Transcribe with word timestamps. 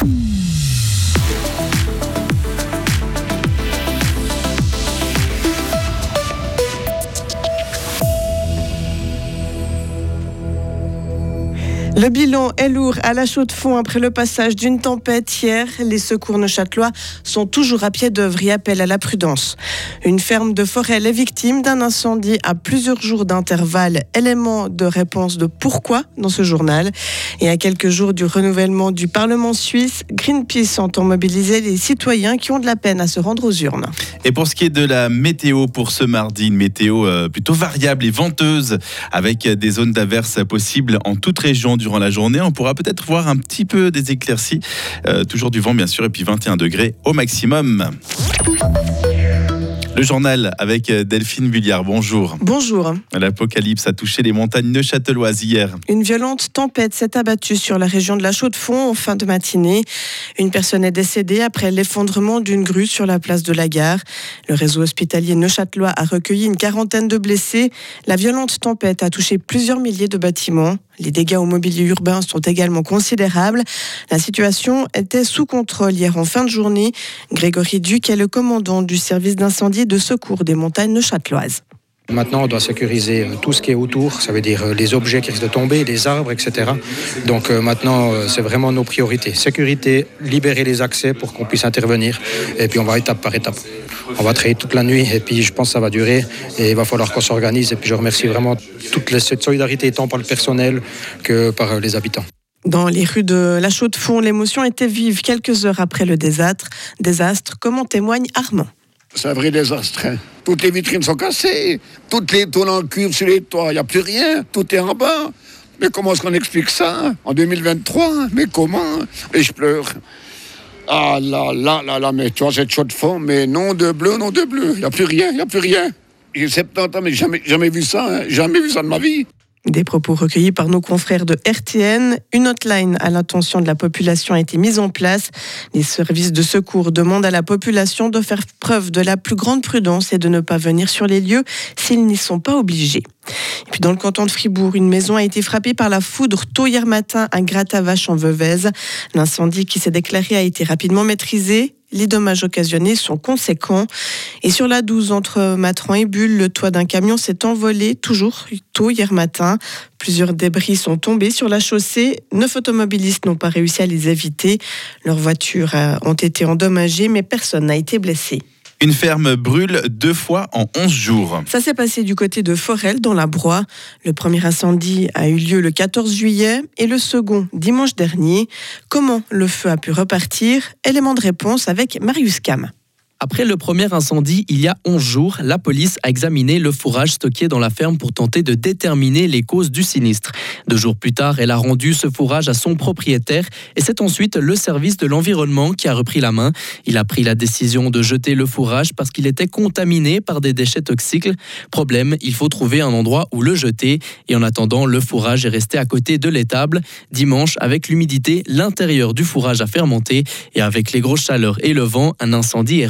Bye. 0.00 0.37
Le 11.96 12.10
bilan 12.10 12.52
est 12.56 12.68
lourd 12.68 12.94
à 13.02 13.12
la 13.12 13.26
chaux 13.26 13.44
de 13.44 13.52
fond 13.52 13.76
après 13.76 13.98
le 13.98 14.10
passage 14.10 14.54
d'une 14.54 14.80
tempête 14.80 15.42
hier. 15.42 15.66
Les 15.80 15.98
secours 15.98 16.38
neuchâtelois 16.38 16.90
sont 17.24 17.46
toujours 17.46 17.82
à 17.82 17.90
pied 17.90 18.10
d'œuvre 18.10 18.40
et 18.42 18.52
appellent 18.52 18.80
à 18.80 18.86
la 18.86 18.98
prudence. 18.98 19.56
Une 20.04 20.20
ferme 20.20 20.54
de 20.54 20.64
forêt 20.64 21.02
est 21.02 21.12
victime 21.12 21.62
d'un 21.62 21.80
incendie 21.80 22.38
à 22.44 22.54
plusieurs 22.54 23.00
jours 23.00 23.24
d'intervalle. 23.24 24.02
Élément 24.14 24.68
de 24.68 24.84
réponse 24.84 25.38
de 25.38 25.46
pourquoi 25.46 26.04
dans 26.16 26.28
ce 26.28 26.42
journal. 26.42 26.90
Et 27.40 27.48
à 27.48 27.56
quelques 27.56 27.88
jours 27.88 28.14
du 28.14 28.24
renouvellement 28.24 28.92
du 28.92 29.08
Parlement 29.08 29.52
suisse, 29.52 30.04
Greenpeace 30.12 30.78
entend 30.78 31.04
mobiliser 31.04 31.60
les 31.60 31.76
citoyens 31.76 32.36
qui 32.36 32.52
ont 32.52 32.60
de 32.60 32.66
la 32.66 32.76
peine 32.76 33.00
à 33.00 33.08
se 33.08 33.18
rendre 33.18 33.44
aux 33.44 33.52
urnes. 33.52 33.86
Et 34.24 34.30
pour 34.30 34.46
ce 34.46 34.54
qui 34.54 34.64
est 34.64 34.70
de 34.70 34.84
la 34.84 35.08
météo 35.08 35.66
pour 35.66 35.90
ce 35.90 36.04
mardi, 36.04 36.46
une 36.46 36.56
météo 36.56 37.06
euh, 37.06 37.28
plutôt 37.28 37.54
variable 37.54 38.04
et 38.04 38.10
venteuse 38.10 38.78
avec 39.10 39.48
des 39.48 39.70
zones 39.70 39.92
d'averses 39.92 40.44
possibles 40.46 40.98
en 41.04 41.16
toute 41.16 41.38
région 41.38 41.76
du 41.76 41.87
durant 41.88 41.98
la 41.98 42.10
journée. 42.10 42.42
On 42.42 42.52
pourra 42.52 42.74
peut-être 42.74 43.02
voir 43.06 43.28
un 43.28 43.36
petit 43.38 43.64
peu 43.64 43.90
des 43.90 44.10
éclaircies, 44.10 44.60
euh, 45.06 45.24
toujours 45.24 45.50
du 45.50 45.60
vent 45.60 45.74
bien 45.74 45.86
sûr, 45.86 46.04
et 46.04 46.10
puis 46.10 46.22
21 46.22 46.58
degrés 46.58 46.94
au 47.06 47.14
maximum. 47.14 47.92
Le 49.96 50.02
journal 50.04 50.54
avec 50.58 50.90
euh, 50.90 51.02
Delphine 51.02 51.48
Bulliard. 51.48 51.82
Bonjour. 51.82 52.36
Bonjour. 52.40 52.94
L'apocalypse 53.12 53.86
a 53.86 53.92
touché 53.92 54.22
les 54.22 54.32
montagnes 54.32 54.70
neuchâteloises 54.70 55.42
hier. 55.42 55.74
Une 55.88 56.02
violente 56.02 56.52
tempête 56.52 56.94
s'est 56.94 57.16
abattue 57.16 57.56
sur 57.56 57.78
la 57.78 57.86
région 57.86 58.16
de 58.16 58.22
la 58.22 58.30
Chaux-de-Fonds 58.30 58.90
en 58.90 58.94
fin 58.94 59.16
de 59.16 59.24
matinée. 59.24 59.82
Une 60.38 60.50
personne 60.50 60.84
est 60.84 60.92
décédée 60.92 61.40
après 61.40 61.70
l'effondrement 61.70 62.40
d'une 62.40 62.62
grue 62.64 62.86
sur 62.86 63.06
la 63.06 63.18
place 63.18 63.42
de 63.42 63.52
la 63.52 63.66
gare. 63.68 63.98
Le 64.48 64.54
réseau 64.54 64.82
hospitalier 64.82 65.34
neuchâtelois 65.34 65.92
a 65.96 66.04
recueilli 66.04 66.44
une 66.44 66.56
quarantaine 66.56 67.08
de 67.08 67.18
blessés. 67.18 67.72
La 68.06 68.14
violente 68.16 68.60
tempête 68.60 69.02
a 69.02 69.10
touché 69.10 69.38
plusieurs 69.38 69.80
milliers 69.80 70.06
de 70.06 70.18
bâtiments. 70.18 70.76
Les 70.98 71.10
dégâts 71.10 71.36
au 71.36 71.44
mobilier 71.44 71.84
urbain 71.84 72.20
sont 72.22 72.40
également 72.40 72.82
considérables. 72.82 73.62
La 74.10 74.18
situation 74.18 74.86
était 74.94 75.24
sous 75.24 75.46
contrôle 75.46 75.92
hier 75.92 76.16
en 76.16 76.24
fin 76.24 76.44
de 76.44 76.50
journée. 76.50 76.92
Grégory 77.32 77.80
Duc 77.80 78.10
est 78.10 78.16
le 78.16 78.28
commandant 78.28 78.82
du 78.82 78.96
service 78.96 79.36
d'incendie 79.36 79.86
de 79.86 79.98
secours 79.98 80.44
des 80.44 80.54
montagnes 80.54 80.92
neuchâteloises. 80.92 81.62
Maintenant, 82.10 82.44
on 82.44 82.46
doit 82.46 82.60
sécuriser 82.60 83.24
euh, 83.24 83.34
tout 83.42 83.52
ce 83.52 83.60
qui 83.60 83.70
est 83.70 83.74
autour, 83.74 84.22
ça 84.22 84.32
veut 84.32 84.40
dire 84.40 84.62
euh, 84.62 84.72
les 84.72 84.94
objets 84.94 85.20
qui 85.20 85.30
risquent 85.30 85.42
de 85.42 85.48
tomber, 85.48 85.84
les 85.84 86.06
arbres, 86.06 86.32
etc. 86.32 86.72
Donc 87.26 87.50
euh, 87.50 87.60
maintenant, 87.60 88.12
c'est 88.28 88.40
vraiment 88.40 88.72
nos 88.72 88.84
priorités. 88.84 89.34
Sécurité, 89.34 90.06
libérer 90.22 90.64
les 90.64 90.80
accès 90.80 91.12
pour 91.12 91.34
qu'on 91.34 91.44
puisse 91.44 91.66
intervenir. 91.66 92.18
Et 92.58 92.66
puis 92.68 92.78
on 92.78 92.84
va 92.84 92.96
étape 92.96 93.20
par 93.20 93.34
étape. 93.34 93.56
On 94.18 94.22
va 94.22 94.32
travailler 94.32 94.54
toute 94.54 94.74
la 94.74 94.82
nuit 94.82 95.06
et 95.12 95.20
puis 95.20 95.42
je 95.42 95.52
pense 95.52 95.68
que 95.68 95.72
ça 95.72 95.80
va 95.80 95.90
durer 95.90 96.24
et 96.58 96.70
il 96.70 96.76
va 96.76 96.84
falloir 96.84 97.12
qu'on 97.12 97.20
s'organise. 97.20 97.72
Et 97.72 97.76
puis 97.76 97.88
je 97.88 97.94
remercie 97.94 98.26
vraiment 98.26 98.56
toute 98.92 99.18
cette 99.18 99.42
solidarité 99.42 99.90
tant 99.92 100.08
par 100.08 100.18
le 100.18 100.24
personnel 100.24 100.82
que 101.22 101.50
par 101.50 101.80
les 101.80 101.96
habitants. 101.96 102.24
Dans 102.64 102.88
les 102.88 103.04
rues 103.04 103.22
de 103.22 103.58
La 103.60 103.70
Chaux-de-Fonds, 103.70 104.20
l'émotion 104.20 104.64
était 104.64 104.88
vive 104.88 105.22
quelques 105.22 105.64
heures 105.64 105.80
après 105.80 106.04
le 106.04 106.16
désastre. 106.16 106.68
Désastre, 107.00 107.58
comme 107.58 107.78
en 107.78 107.84
témoigne 107.84 108.26
Armand? 108.34 108.66
C'est 109.14 109.28
un 109.28 109.34
vrai 109.34 109.50
désastre. 109.50 110.06
Hein. 110.06 110.16
Toutes 110.44 110.62
les 110.62 110.70
vitrines 110.70 111.02
sont 111.02 111.14
cassées, 111.14 111.80
toutes 112.10 112.32
les 112.32 112.46
tôles 112.46 112.68
en 112.68 112.82
cuivre 112.82 113.14
sur 113.14 113.26
les 113.26 113.40
toits, 113.40 113.68
il 113.70 113.74
n'y 113.74 113.78
a 113.78 113.84
plus 113.84 114.00
rien, 114.00 114.44
tout 114.52 114.74
est 114.74 114.78
en 114.78 114.94
bas. 114.94 115.30
Mais 115.80 115.88
comment 115.88 116.12
est-ce 116.12 116.22
qu'on 116.22 116.34
explique 116.34 116.70
ça 116.70 117.14
en 117.24 117.32
2023 117.32 118.28
Mais 118.32 118.44
comment? 118.52 118.98
Et 119.32 119.42
je 119.42 119.52
pleure. 119.52 119.94
Ah 120.90 121.18
là 121.20 121.52
là 121.52 121.82
là 121.84 121.98
là, 121.98 122.12
mais 122.12 122.30
tu 122.30 122.42
vois 122.42 122.52
cette 122.52 122.70
chaude 122.70 122.88
de 122.88 122.92
fond, 122.94 123.18
mais 123.18 123.46
non 123.46 123.74
de 123.74 123.92
bleu, 123.92 124.16
non 124.16 124.30
de 124.30 124.44
bleu, 124.44 124.72
il 124.72 124.78
n'y 124.78 124.84
a 124.84 124.90
plus 124.90 125.04
rien, 125.04 125.28
il 125.30 125.34
n'y 125.34 125.42
a 125.42 125.46
plus 125.46 125.58
rien. 125.58 125.90
J'ai 126.34 126.48
70 126.48 126.96
ans, 126.96 127.00
mais 127.02 127.12
jamais, 127.12 127.42
jamais 127.44 127.68
vu 127.68 127.82
ça, 127.82 128.06
hein. 128.08 128.22
jamais 128.28 128.60
vu 128.60 128.70
ça 128.70 128.82
de 128.82 128.88
ma 128.88 128.98
vie. 128.98 129.26
Des 129.66 129.84
propos 129.84 130.14
recueillis 130.14 130.52
par 130.52 130.68
nos 130.68 130.80
confrères 130.80 131.26
de 131.26 131.36
RTN. 131.46 132.18
Une 132.32 132.48
hotline 132.48 132.96
à 133.00 133.10
l'intention 133.10 133.60
de 133.60 133.66
la 133.66 133.74
population 133.74 134.34
a 134.34 134.40
été 134.40 134.56
mise 134.56 134.78
en 134.78 134.88
place. 134.88 135.30
Les 135.74 135.82
services 135.82 136.32
de 136.32 136.40
secours 136.40 136.90
demandent 136.90 137.26
à 137.26 137.30
la 137.30 137.42
population 137.42 138.08
de 138.08 138.22
faire 138.22 138.40
preuve 138.60 138.90
de 138.90 139.02
la 139.02 139.18
plus 139.18 139.36
grande 139.36 139.62
prudence 139.62 140.14
et 140.14 140.18
de 140.18 140.28
ne 140.28 140.40
pas 140.40 140.56
venir 140.56 140.88
sur 140.88 141.06
les 141.06 141.20
lieux 141.20 141.44
s'ils 141.76 142.06
n'y 142.06 142.16
sont 142.16 142.40
pas 142.40 142.56
obligés. 142.56 143.02
Puis 143.70 143.80
dans 143.80 143.90
le 143.90 143.96
canton 143.96 144.26
de 144.26 144.30
Fribourg, 144.30 144.74
une 144.74 144.88
maison 144.88 145.16
a 145.16 145.22
été 145.22 145.42
frappée 145.42 145.74
par 145.74 145.88
la 145.88 146.00
foudre 146.00 146.44
tôt 146.46 146.66
hier 146.66 146.86
matin 146.86 147.28
à 147.30 147.40
Gratavache 147.40 148.08
en 148.08 148.16
Veuvez. 148.16 148.70
L'incendie 149.14 149.66
qui 149.66 149.78
s'est 149.78 149.90
déclaré 149.90 150.36
a 150.36 150.42
été 150.42 150.64
rapidement 150.64 151.04
maîtrisé. 151.04 151.74
Les 151.90 152.06
dommages 152.06 152.44
occasionnés 152.44 152.96
sont 152.96 153.16
conséquents. 153.16 153.86
Et 154.42 154.50
sur 154.50 154.68
la 154.68 154.82
12 154.82 155.10
entre 155.12 155.56
Matran 155.56 155.94
et 155.94 156.04
Bulle, 156.04 156.36
le 156.36 156.50
toit 156.50 156.70
d'un 156.70 156.84
camion 156.84 157.16
s'est 157.16 157.46
envolé 157.46 157.94
toujours 157.94 158.46
tôt 158.74 158.90
hier 158.90 159.12
matin. 159.12 159.58
Plusieurs 159.96 160.34
débris 160.34 160.76
sont 160.76 160.98
tombés 160.98 161.30
sur 161.30 161.48
la 161.48 161.60
chaussée. 161.60 162.18
Neuf 162.32 162.56
automobilistes 162.56 163.24
n'ont 163.24 163.36
pas 163.36 163.48
réussi 163.48 163.80
à 163.80 163.86
les 163.86 164.08
éviter. 164.08 164.58
Leurs 165.04 165.16
voitures 165.16 165.74
euh, 165.74 165.96
ont 166.02 166.14
été 166.14 166.44
endommagées, 166.44 167.08
mais 167.08 167.22
personne 167.22 167.66
n'a 167.66 167.76
été 167.76 167.98
blessé. 167.98 168.42
Une 168.80 168.92
ferme 168.92 169.34
brûle 169.34 169.82
deux 169.90 170.14
fois 170.14 170.48
en 170.52 170.66
11 170.76 170.88
jours. 170.88 171.42
Ça 171.46 171.60
s'est 171.60 171.74
passé 171.74 172.04
du 172.04 172.14
côté 172.14 172.44
de 172.44 172.54
Forel, 172.54 173.00
dans 173.00 173.14
la 173.14 173.26
Broye. 173.26 173.64
Le 174.04 174.12
premier 174.12 174.44
incendie 174.46 175.08
a 175.14 175.28
eu 175.28 175.36
lieu 175.36 175.60
le 175.60 175.72
14 175.72 176.14
juillet 176.14 176.62
et 176.76 176.86
le 176.86 176.98
second 176.98 177.48
dimanche 177.52 177.96
dernier. 177.96 178.48
Comment 178.88 179.22
le 179.30 179.48
feu 179.48 179.68
a 179.68 179.76
pu 179.76 179.90
repartir? 179.90 180.62
Élément 180.84 181.14
de 181.14 181.20
réponse 181.20 181.68
avec 181.68 182.00
Marius 182.00 182.38
Cam. 182.38 182.70
Après 183.20 183.44
le 183.44 183.56
premier 183.56 183.92
incendie, 183.92 184.44
il 184.48 184.60
y 184.60 184.68
a 184.68 184.76
11 184.84 185.02
jours, 185.02 185.38
la 185.42 185.58
police 185.58 185.98
a 186.04 186.08
examiné 186.08 186.60
le 186.60 186.70
fourrage 186.70 187.14
stocké 187.14 187.48
dans 187.48 187.58
la 187.58 187.68
ferme 187.68 187.98
pour 187.98 188.12
tenter 188.12 188.44
de 188.44 188.54
déterminer 188.54 189.26
les 189.26 189.42
causes 189.42 189.72
du 189.72 189.82
sinistre. 189.82 190.30
Deux 190.68 190.76
jours 190.76 190.94
plus 190.94 191.12
tard, 191.12 191.40
elle 191.40 191.50
a 191.50 191.56
rendu 191.56 191.94
ce 191.94 192.08
fourrage 192.10 192.48
à 192.48 192.54
son 192.54 192.76
propriétaire 192.76 193.44
et 193.74 193.80
c'est 193.80 194.00
ensuite 194.02 194.36
le 194.36 194.54
service 194.54 194.96
de 194.98 195.08
l'environnement 195.08 195.72
qui 195.72 195.88
a 195.88 195.94
repris 195.94 196.20
la 196.20 196.30
main. 196.30 196.52
Il 196.86 196.96
a 196.96 197.04
pris 197.04 197.24
la 197.24 197.34
décision 197.34 197.90
de 197.90 198.02
jeter 198.02 198.36
le 198.36 198.46
fourrage 198.46 198.94
parce 198.94 199.10
qu'il 199.10 199.26
était 199.26 199.48
contaminé 199.48 200.20
par 200.20 200.40
des 200.40 200.52
déchets 200.52 200.82
toxiques. 200.82 201.28
Problème, 201.72 202.16
il 202.20 202.34
faut 202.34 202.48
trouver 202.48 202.82
un 202.82 202.92
endroit 202.92 203.26
où 203.32 203.42
le 203.42 203.56
jeter 203.56 203.98
et 204.28 204.36
en 204.36 204.44
attendant, 204.44 204.86
le 204.86 205.00
fourrage 205.00 205.44
est 205.44 205.48
resté 205.48 205.76
à 205.76 205.86
côté 205.86 206.18
de 206.18 206.28
l'étable. 206.28 206.82
Dimanche, 207.10 207.56
avec 207.58 207.88
l'humidité, 207.88 208.44
l'intérieur 208.46 209.12
du 209.12 209.24
fourrage 209.24 209.60
a 209.60 209.66
fermenté 209.66 210.22
et 210.54 210.60
avec 210.60 210.92
les 210.92 211.00
grosses 211.00 211.24
chaleurs 211.24 211.56
et 211.64 211.72
le 211.72 211.82
vent, 211.82 212.14
un 212.20 212.32
incendie 212.32 212.80
est 212.80 212.86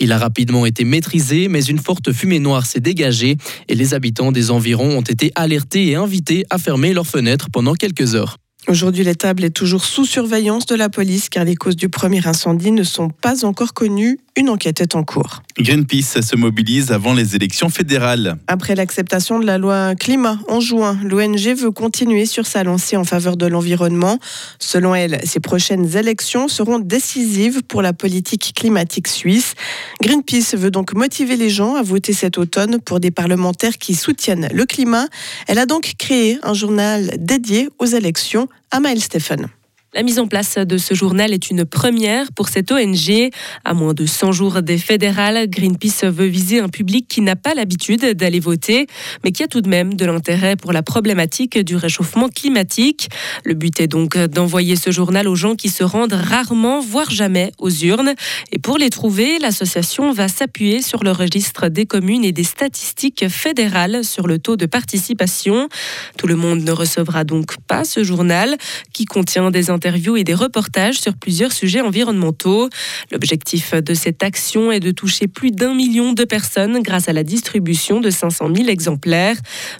il 0.00 0.12
a 0.12 0.18
rapidement 0.18 0.66
été 0.66 0.84
maîtrisé, 0.84 1.48
mais 1.48 1.62
une 1.64 1.78
forte 1.78 2.12
fumée 2.12 2.38
noire 2.38 2.66
s'est 2.66 2.80
dégagée 2.80 3.36
et 3.68 3.74
les 3.74 3.94
habitants 3.94 4.32
des 4.32 4.50
environs 4.50 4.98
ont 4.98 5.02
été 5.02 5.32
alertés 5.34 5.88
et 5.88 5.94
invités 5.94 6.44
à 6.50 6.58
fermer 6.58 6.92
leurs 6.92 7.06
fenêtres 7.06 7.48
pendant 7.50 7.74
quelques 7.74 8.14
heures. 8.14 8.38
Aujourd'hui, 8.68 9.02
l'étable 9.02 9.42
est 9.42 9.50
toujours 9.50 9.84
sous 9.84 10.06
surveillance 10.06 10.66
de 10.66 10.76
la 10.76 10.88
police 10.88 11.28
car 11.28 11.44
les 11.44 11.56
causes 11.56 11.74
du 11.74 11.88
premier 11.88 12.24
incendie 12.26 12.70
ne 12.70 12.84
sont 12.84 13.08
pas 13.08 13.44
encore 13.44 13.74
connues. 13.74 14.20
Une 14.34 14.48
enquête 14.48 14.80
est 14.80 14.94
en 14.94 15.02
cours. 15.02 15.42
Greenpeace 15.58 16.22
se 16.22 16.36
mobilise 16.36 16.90
avant 16.90 17.12
les 17.12 17.36
élections 17.36 17.68
fédérales. 17.68 18.36
Après 18.46 18.74
l'acceptation 18.74 19.38
de 19.38 19.44
la 19.44 19.58
loi 19.58 19.94
climat 19.94 20.38
en 20.48 20.60
juin, 20.60 20.98
l'ONG 21.04 21.54
veut 21.54 21.70
continuer 21.70 22.24
sur 22.24 22.46
sa 22.46 22.64
lancée 22.64 22.96
en 22.96 23.04
faveur 23.04 23.36
de 23.36 23.44
l'environnement. 23.46 24.18
Selon 24.58 24.94
elle, 24.94 25.20
ces 25.24 25.40
prochaines 25.40 25.96
élections 25.96 26.48
seront 26.48 26.78
décisives 26.78 27.62
pour 27.64 27.82
la 27.82 27.92
politique 27.92 28.52
climatique 28.54 29.08
suisse. 29.08 29.54
Greenpeace 30.00 30.56
veut 30.56 30.70
donc 30.70 30.94
motiver 30.94 31.36
les 31.36 31.50
gens 31.50 31.74
à 31.74 31.82
voter 31.82 32.14
cet 32.14 32.38
automne 32.38 32.80
pour 32.80 33.00
des 33.00 33.10
parlementaires 33.10 33.76
qui 33.76 33.94
soutiennent 33.94 34.48
le 34.54 34.64
climat. 34.64 35.08
Elle 35.46 35.58
a 35.58 35.66
donc 35.66 35.92
créé 35.98 36.38
un 36.42 36.54
journal 36.54 37.12
dédié 37.18 37.68
aux 37.78 37.86
élections 37.86 38.48
Amael 38.72 39.00
Stephen. 39.00 39.61
La 39.94 40.02
mise 40.02 40.18
en 40.18 40.26
place 40.26 40.56
de 40.56 40.78
ce 40.78 40.94
journal 40.94 41.34
est 41.34 41.50
une 41.50 41.66
première 41.66 42.32
pour 42.32 42.48
cette 42.48 42.72
ONG. 42.72 43.28
À 43.62 43.74
moins 43.74 43.92
de 43.92 44.06
100 44.06 44.32
jours 44.32 44.62
des 44.62 44.78
fédérales, 44.78 45.50
Greenpeace 45.50 46.06
veut 46.06 46.28
viser 46.28 46.60
un 46.60 46.70
public 46.70 47.06
qui 47.08 47.20
n'a 47.20 47.36
pas 47.36 47.52
l'habitude 47.52 48.14
d'aller 48.14 48.40
voter, 48.40 48.86
mais 49.22 49.32
qui 49.32 49.42
a 49.42 49.48
tout 49.48 49.60
de 49.60 49.68
même 49.68 49.92
de 49.92 50.06
l'intérêt 50.06 50.56
pour 50.56 50.72
la 50.72 50.82
problématique 50.82 51.58
du 51.58 51.76
réchauffement 51.76 52.30
climatique. 52.30 53.10
Le 53.44 53.52
but 53.52 53.80
est 53.80 53.86
donc 53.86 54.16
d'envoyer 54.16 54.76
ce 54.76 54.90
journal 54.90 55.28
aux 55.28 55.34
gens 55.34 55.56
qui 55.56 55.68
se 55.68 55.84
rendent 55.84 56.14
rarement, 56.14 56.80
voire 56.80 57.10
jamais, 57.10 57.52
aux 57.58 57.68
urnes. 57.68 58.14
Et 58.50 58.58
pour 58.58 58.78
les 58.78 58.88
trouver, 58.88 59.38
l'association 59.40 60.10
va 60.10 60.28
s'appuyer 60.28 60.80
sur 60.80 61.04
le 61.04 61.10
registre 61.10 61.68
des 61.68 61.84
communes 61.84 62.24
et 62.24 62.32
des 62.32 62.44
statistiques 62.44 63.28
fédérales 63.28 64.04
sur 64.04 64.26
le 64.26 64.38
taux 64.38 64.56
de 64.56 64.64
participation. 64.64 65.68
Tout 66.16 66.28
le 66.28 66.36
monde 66.36 66.62
ne 66.62 66.72
recevra 66.72 67.24
donc 67.24 67.58
pas 67.66 67.84
ce 67.84 68.02
journal 68.02 68.56
qui 68.94 69.04
contient 69.04 69.50
des 69.50 69.68
interviews 69.82 70.16
et 70.16 70.22
des 70.22 70.34
reportages 70.34 71.00
sur 71.00 71.16
plusieurs 71.16 71.52
sujets 71.52 71.80
environnementaux. 71.80 72.68
L'objectif 73.10 73.74
de 73.74 73.94
cette 73.94 74.22
action 74.22 74.70
est 74.70 74.78
de 74.78 74.92
toucher 74.92 75.26
plus 75.26 75.50
d'un 75.50 75.74
million 75.74 76.12
de 76.12 76.24
personnes 76.24 76.80
grâce 76.82 77.08
à 77.08 77.12
la 77.12 77.24
distribution 77.24 78.00
de 78.00 78.08
500 78.08 78.54
000 78.54 78.68
exemplaires. 78.68 79.36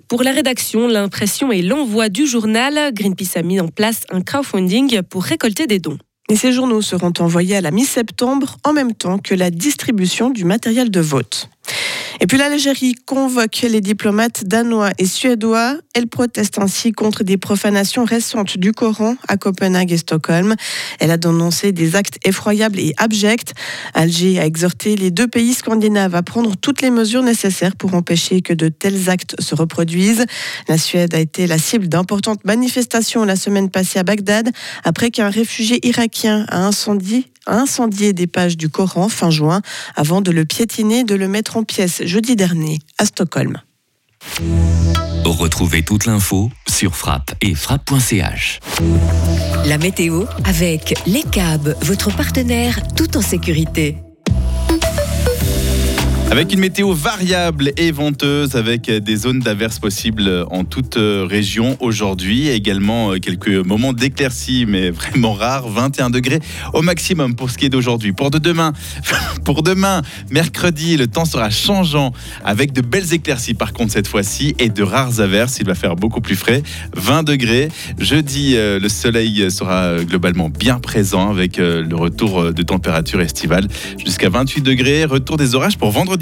Pour 0.08 0.24
la 0.24 0.32
rédaction, 0.32 0.88
l'impression 0.88 1.52
et 1.52 1.62
l'envoi 1.62 2.08
du 2.08 2.26
journal, 2.26 2.92
Greenpeace 2.92 3.36
a 3.36 3.42
mis 3.42 3.60
en 3.60 3.68
place 3.68 4.00
un 4.10 4.22
crowdfunding 4.22 5.02
pour 5.02 5.22
récolter 5.22 5.68
des 5.68 5.78
dons. 5.78 5.98
Et 6.28 6.34
ces 6.36 6.52
journaux 6.52 6.82
seront 6.82 7.12
envoyés 7.20 7.56
à 7.56 7.60
la 7.60 7.70
mi-septembre 7.70 8.56
en 8.64 8.72
même 8.72 8.94
temps 8.94 9.18
que 9.18 9.34
la 9.34 9.50
distribution 9.50 10.30
du 10.30 10.44
matériel 10.44 10.90
de 10.90 11.00
vote. 11.00 11.48
Et 12.20 12.26
puis 12.26 12.38
l'Algérie 12.38 12.94
convoque 13.06 13.62
les 13.62 13.80
diplomates 13.80 14.44
danois 14.44 14.90
et 14.98 15.06
suédois. 15.06 15.76
Elle 15.94 16.06
proteste 16.06 16.58
ainsi 16.58 16.92
contre 16.92 17.24
des 17.24 17.36
profanations 17.36 18.04
récentes 18.04 18.58
du 18.58 18.72
Coran 18.72 19.16
à 19.28 19.36
Copenhague 19.36 19.92
et 19.92 19.96
Stockholm. 19.96 20.54
Elle 21.00 21.10
a 21.10 21.16
dénoncé 21.16 21.72
des 21.72 21.96
actes 21.96 22.18
effroyables 22.24 22.78
et 22.78 22.94
abjects. 22.96 23.52
Alger 23.94 24.38
a 24.38 24.46
exhorté 24.46 24.96
les 24.96 25.10
deux 25.10 25.28
pays 25.28 25.54
scandinaves 25.54 26.14
à 26.14 26.22
prendre 26.22 26.56
toutes 26.56 26.82
les 26.82 26.90
mesures 26.90 27.22
nécessaires 27.22 27.76
pour 27.76 27.94
empêcher 27.94 28.42
que 28.42 28.52
de 28.52 28.68
tels 28.68 29.08
actes 29.10 29.40
se 29.40 29.54
reproduisent. 29.54 30.26
La 30.68 30.78
Suède 30.78 31.14
a 31.14 31.18
été 31.18 31.46
la 31.46 31.58
cible 31.58 31.88
d'importantes 31.88 32.44
manifestations 32.44 33.24
la 33.24 33.36
semaine 33.36 33.70
passée 33.70 33.98
à 33.98 34.02
Bagdad 34.02 34.50
après 34.84 35.10
qu'un 35.10 35.30
réfugié 35.30 35.86
irakien 35.86 36.44
a 36.48 36.66
incendié 36.66 37.26
a 37.46 37.56
incendié 37.58 38.12
des 38.12 38.26
pages 38.26 38.56
du 38.56 38.68
Coran 38.68 39.08
fin 39.08 39.30
juin 39.30 39.62
avant 39.96 40.20
de 40.20 40.30
le 40.30 40.44
piétiner, 40.44 41.04
de 41.04 41.14
le 41.14 41.28
mettre 41.28 41.56
en 41.56 41.64
pièces 41.64 42.02
jeudi 42.04 42.36
dernier 42.36 42.78
à 42.98 43.04
Stockholm. 43.04 43.60
Retrouvez 45.24 45.82
toute 45.82 46.06
l'info 46.06 46.50
sur 46.68 46.96
frappe 46.96 47.34
et 47.40 47.54
frappe.ch. 47.54 48.60
La 49.66 49.78
météo 49.78 50.24
avec 50.44 50.94
Les 51.06 51.22
Cabs, 51.22 51.76
votre 51.82 52.14
partenaire 52.14 52.80
tout 52.94 53.16
en 53.16 53.22
sécurité. 53.22 53.96
Avec 56.32 56.54
une 56.54 56.60
météo 56.60 56.94
variable 56.94 57.72
et 57.76 57.92
venteuse, 57.92 58.56
avec 58.56 58.90
des 58.90 59.16
zones 59.16 59.40
d'averses 59.40 59.78
possibles 59.78 60.46
en 60.50 60.64
toute 60.64 60.96
région 60.96 61.76
aujourd'hui. 61.78 62.48
Également 62.48 63.12
quelques 63.20 63.50
moments 63.50 63.92
d'éclaircie, 63.92 64.64
mais 64.66 64.88
vraiment 64.88 65.34
rares. 65.34 65.68
21 65.68 66.08
degrés 66.08 66.40
au 66.72 66.80
maximum 66.80 67.34
pour 67.34 67.50
ce 67.50 67.58
qui 67.58 67.66
est 67.66 67.68
d'aujourd'hui. 67.68 68.14
Pour 68.14 68.30
de 68.30 68.38
demain, 68.38 68.72
pour 69.44 69.62
demain, 69.62 70.00
mercredi, 70.30 70.96
le 70.96 71.06
temps 71.06 71.26
sera 71.26 71.50
changeant 71.50 72.14
avec 72.46 72.72
de 72.72 72.80
belles 72.80 73.12
éclaircies 73.12 73.52
par 73.52 73.74
contre 73.74 73.92
cette 73.92 74.08
fois-ci 74.08 74.54
et 74.58 74.70
de 74.70 74.82
rares 74.82 75.20
averses. 75.20 75.58
Il 75.60 75.66
va 75.66 75.74
faire 75.74 75.96
beaucoup 75.96 76.22
plus 76.22 76.36
frais. 76.36 76.62
20 76.96 77.24
degrés. 77.24 77.68
Jeudi, 77.98 78.54
le 78.56 78.88
soleil 78.88 79.50
sera 79.50 80.02
globalement 80.02 80.48
bien 80.48 80.78
présent 80.78 81.28
avec 81.28 81.58
le 81.58 81.94
retour 81.94 82.54
de 82.54 82.62
température 82.62 83.20
estivale 83.20 83.68
jusqu'à 84.02 84.30
28 84.30 84.62
degrés. 84.62 85.04
Retour 85.04 85.36
des 85.36 85.54
orages 85.54 85.76
pour 85.76 85.90
vendredi 85.90 86.21